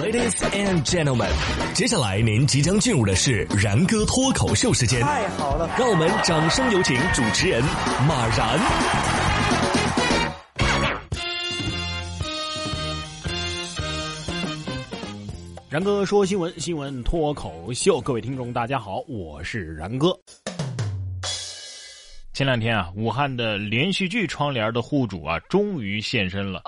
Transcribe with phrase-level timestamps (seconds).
[0.00, 1.28] Ladies and gentlemen，
[1.74, 5.00] 接下来您即将进入的是然哥脱口秀时间。
[5.00, 7.60] 太好了，让我们掌声有请主持人
[8.06, 8.60] 马然。
[15.68, 20.16] 然哥说新闻，新闻脱口秀，各位听众大家好，我是然哥。
[22.32, 26.62] 前两天啊，武汉的连续剧窗帘的户主啊，终于现身了。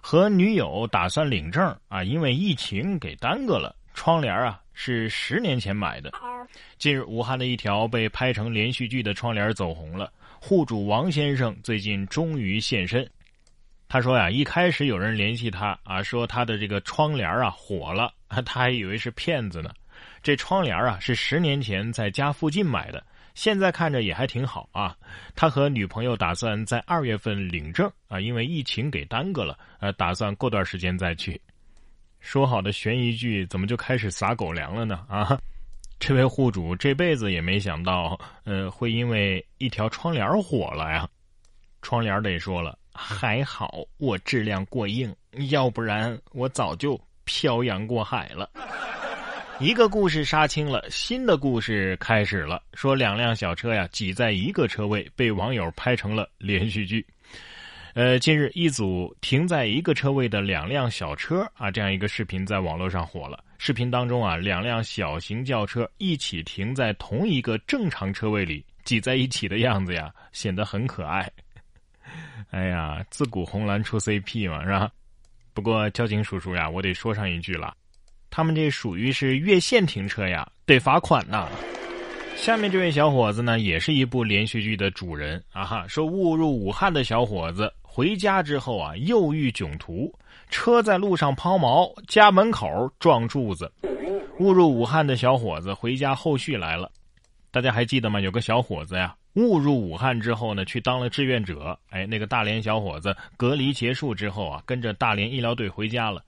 [0.00, 3.74] 和女友打算领证啊，因为疫情给耽搁了。
[3.94, 6.12] 窗帘啊是十年前买的。
[6.78, 10.12] 近日，武汉的一条被拍成连续剧的窗帘走红了。
[10.38, 13.08] 户主王先生最近终于现身。
[13.88, 19.70] 他说呀，一开始有人联系他啊，说他的这个窗帘啊火了，他还以为是骗子呢。
[20.22, 23.02] 这窗帘啊是十年前在家附近买的。
[23.36, 24.96] 现在看着也还挺好啊，
[25.34, 31.38] 他和女朋友打算在二月份领证啊，因为疫情给耽搁了，呃，打算过段时间再去。
[32.18, 35.04] 说好的悬疑剧怎么就开始撒狗粮了呢？
[35.06, 35.38] 啊，
[36.00, 41.06] 这位户主这辈子也没想到，呃，会因为一条窗帘火了呀。
[41.82, 45.14] 窗帘得说了，还好我质量过硬，
[45.50, 48.48] 要不然我早就漂洋过海了。
[49.58, 52.62] 一个故事杀青了，新的故事开始了。
[52.74, 57.04] 说两辆小车呀挤在一个车位，被网友拍成了连续剧。
[57.94, 63.42] 呃，近日一组停在一个车位的两辆小车啊，这样一个视频在网络上火了。
[63.56, 71.30] 视频当中啊，两辆小型轿车一起停在同一个正常车位里，挤在一起的样子呀，显得很可爱。
[72.50, 74.90] 哎呀，自古红蓝出 CP 嘛，是吧？
[75.54, 77.74] 不过交警叔叔呀，我得说上一句了。
[78.36, 81.48] 他们这属于是越线停车呀，得罚款呐。
[82.36, 85.86] 下面这位小伙子呢，也是一部连续剧的主人啊哈。
[85.88, 90.12] 说误入武汉的小伙子回家之后啊，又遇囧途，
[90.50, 93.72] 车在路上抛锚，家门口撞柱子。
[94.38, 96.90] 误入武汉的小伙子回家后续来了，
[97.50, 98.20] 大家还记得吗？
[98.20, 101.74] 有个小伙子呀，误入武汉之后呢，去当了志愿者。
[101.88, 106.22] 哎，那个大连小伙子隔离结束之后啊，跟着大连医疗队回家了。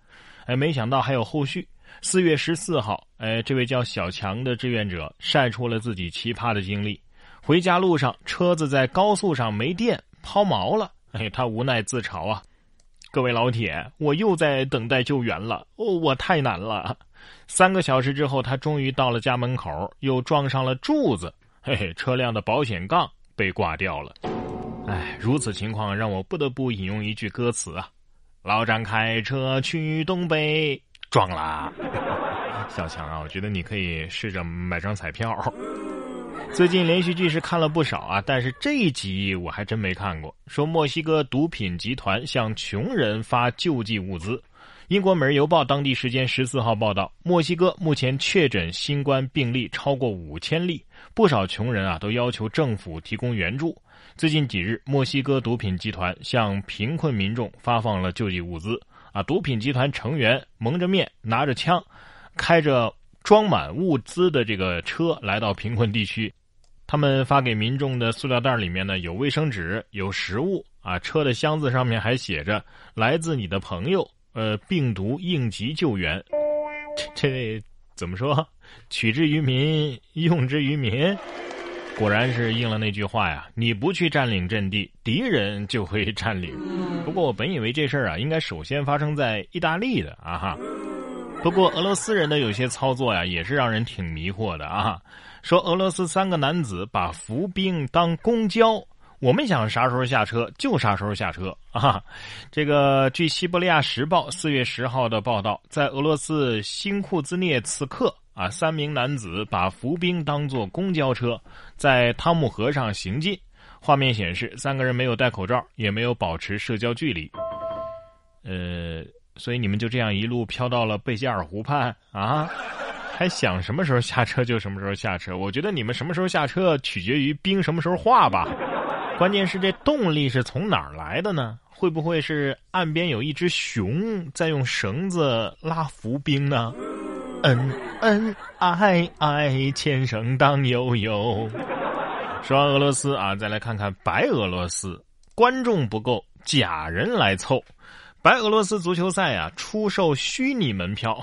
[0.47, 1.69] 哎，没想到还有后续。
[2.01, 7.01] 四月十四号，哎，这位叫小强的志愿者晒出了自己奇葩的经历：
[7.43, 10.93] 回家路上，车子在高速上没电，抛锚了。
[11.13, 12.43] 哎，他无奈自嘲啊
[13.11, 16.97] ：“各位老铁，我又在等待救援了，哦，我太难了。”
[17.49, 24.15] 三个小时之后，他终于到了家门口，又撞上了柱子，嘿嘿，车辆的保险杠被挂掉了。
[24.87, 27.89] 哎，如此情况让我不得不引用一句歌词啊
[28.45, 30.81] ：“老张开车去东北。”
[31.11, 31.73] 撞啦，
[32.69, 35.35] 小强啊，我觉得你可以试着买张彩票。
[36.53, 40.35] 最近连续剧是看了不少啊，但是这一集我还真没看过。
[40.47, 44.43] 说墨西哥毒品集团向穷人发救济物资。
[44.89, 53.75] 英国《每日邮报》当地时间十四号报道，墨西哥目前确诊新冠病例超过五千例，不少穷人啊都要求政府提供援助。
[54.17, 58.81] 最近几日，墨西哥毒品集团向贫困民众发放了救济物资。
[59.19, 59.23] 啊！
[59.25, 61.85] 毒品集团成员蒙着面，拿着枪，
[62.37, 66.33] 开着装满物资的这个车来到贫困地区。
[66.87, 70.65] 他们发给民众的塑料袋里面呢，有卫生纸，有食物。
[70.83, 72.65] 啊，车的箱子上面还写着
[72.95, 74.09] “来自你的朋友”。
[74.35, 76.25] 呃，病毒应急救援。
[77.17, 77.61] 这
[77.97, 78.47] 怎么说？
[78.89, 81.19] 取之于民，用之于民。
[81.99, 83.49] 果然是应了那句话呀！
[83.55, 86.57] 你不去占领阵地，敌人就会占领。
[87.05, 90.57] 不过我本以为这事儿啊，应该首先发生在意大利的啊哈。
[91.43, 94.97] 不过俄罗斯人的有些操作呀，也是让人挺迷惑的啊。
[95.43, 98.81] 说俄罗斯三个男子把伏兵当公交，
[99.19, 102.01] 我们想啥时候下车就啥时候下车啊。
[102.53, 108.15] 这个据《西伯利亚时报》四月十号的报道，在俄罗斯新库兹涅茨克。
[108.39, 108.49] 啊！
[108.49, 111.39] 三名男子把伏兵当作公交车，
[111.77, 113.37] 在汤姆河上行进。
[113.81, 117.29] 画面显示，三个人没有戴口罩，也没有保持社交距离。
[118.45, 119.05] 呃，
[119.37, 122.49] 所以你们就这样一路飘到了贝加尔湖畔啊？
[123.17, 125.37] 还想什么时候下车就什么时候下车？
[125.37, 128.47] 我觉得你们什么时候下车取决于冰什么时候化吧。
[129.19, 131.59] 关键是这动力是从哪儿来的呢？
[131.69, 136.73] 会不会是岸边有一只熊在用绳子拉浮冰呢？
[137.43, 141.49] 恩恩爱爱，前生当悠悠。
[142.43, 145.01] 说完俄罗斯啊，再来看看白俄罗斯，
[145.35, 147.63] 观众不够，假人来凑。
[148.23, 151.17] 白俄罗斯足球赛啊，出售虚拟门票，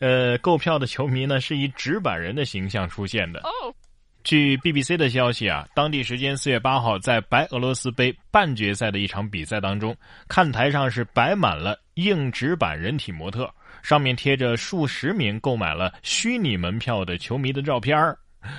[0.00, 3.42] 呃，购票的球迷呢是以纸板人的形象出现的。
[4.26, 9.96] 据 BBC 的消息啊，当地时间四月八号，在白俄罗斯杯半决赛的一场比赛当中，
[10.26, 13.48] 看台上是摆满了硬纸板人体模特。
[13.84, 17.96] 上面贴着数十名购买了虚拟门票的球迷的照片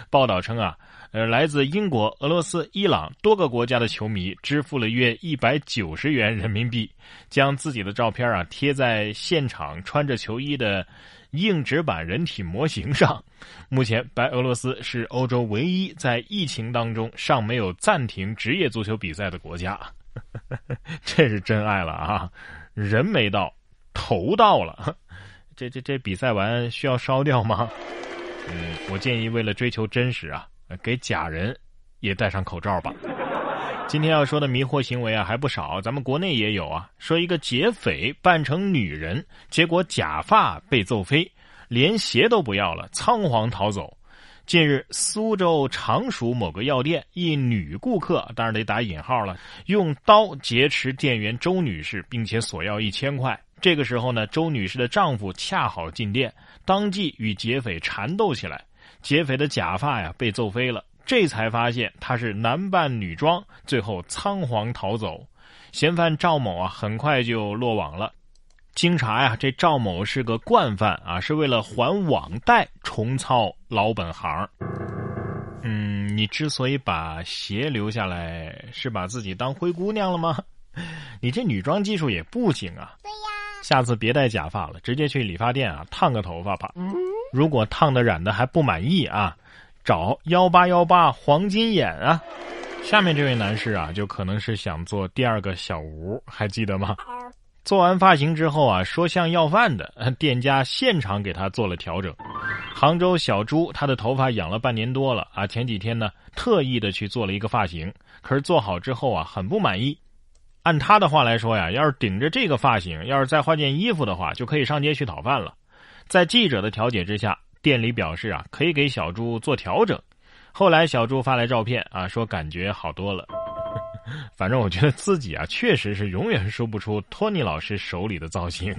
[0.09, 0.73] 报道称啊，
[1.11, 6.89] 呃，来自英国、俄罗斯、伊朗多个国家的球迷支付了约一百九十元人民币，
[7.29, 10.87] 将自己的照片啊贴在现场穿着球衣的
[11.31, 13.23] 硬纸板人体模型上。
[13.69, 19.79] 目前，白俄罗斯是欧洲唯一在疫情当中尚没有暂停职业足球比赛的国家。
[21.05, 22.29] 这是真爱了啊！
[22.73, 23.53] 人没到，
[23.93, 24.95] 头到了。
[25.55, 27.69] 这这这比赛完需要烧掉吗？
[28.49, 30.47] 嗯，我建议为了追求真实啊，
[30.81, 31.55] 给假人
[31.99, 32.93] 也戴上口罩吧。
[33.87, 36.89] 今天要说的迷惑行为啊还不少，咱们国内也有啊。
[36.97, 41.31] 说一个劫匪扮成女人，结果假发被揍飞，
[41.69, 43.97] 连鞋都不要了，仓皇逃走。
[44.45, 53.39] 近日，苏州常熟某个药店，一女顾客，当然得打引号了，用刀劫持店员周女士，并且索要一千块。
[53.61, 56.33] 这个时候呢，周女士的丈夫恰好进店，
[56.65, 58.65] 当即与劫匪缠斗起来，
[59.01, 65.25] 劫匪的假发呀被揍飞了，这才发现他是男扮女装，最后仓皇逃走。
[65.71, 68.11] 嫌犯赵某啊，很快就落网了。
[68.75, 74.47] 经查呀，这赵某是个惯犯啊，是为了还网贷重操老本行。
[75.63, 80.37] 嗯，你之所以把鞋留下来，是把自己当灰姑娘了吗？
[81.21, 82.95] 你这女装技术也不行啊。
[83.01, 86.73] 对呀，下次别戴假发了，直接去理发店啊烫个头发吧。
[87.31, 89.35] 如果烫的染的还不满意啊，
[89.87, 92.21] 找幺八幺八黄金眼啊。
[92.83, 96.93] 下面这位男士啊，就可能是想做第二个小吴，还记得吗？
[97.63, 99.89] 做完发型之后啊，说像要饭的
[100.19, 102.13] 店家现场给他做了调整。
[102.75, 107.89] 杭州小朱，他的头发养了半年多了啊，前几天呢特意的去做了一个发型，
[108.21, 109.97] 可是做好之后啊很不满意。
[110.63, 115.53] 按他的话来说呀，要是顶着这个发型，要是再换件衣服的话，就可以上街去讨饭了。
[116.09, 119.99] 在记者的调解之下，店里表示啊可以给小猪做调整。
[120.51, 123.27] 后来小猪发来照片啊，说感觉好多了。
[124.35, 128.73] 反正我觉得自己啊，确实是永远说不出托尼老师手里的造型。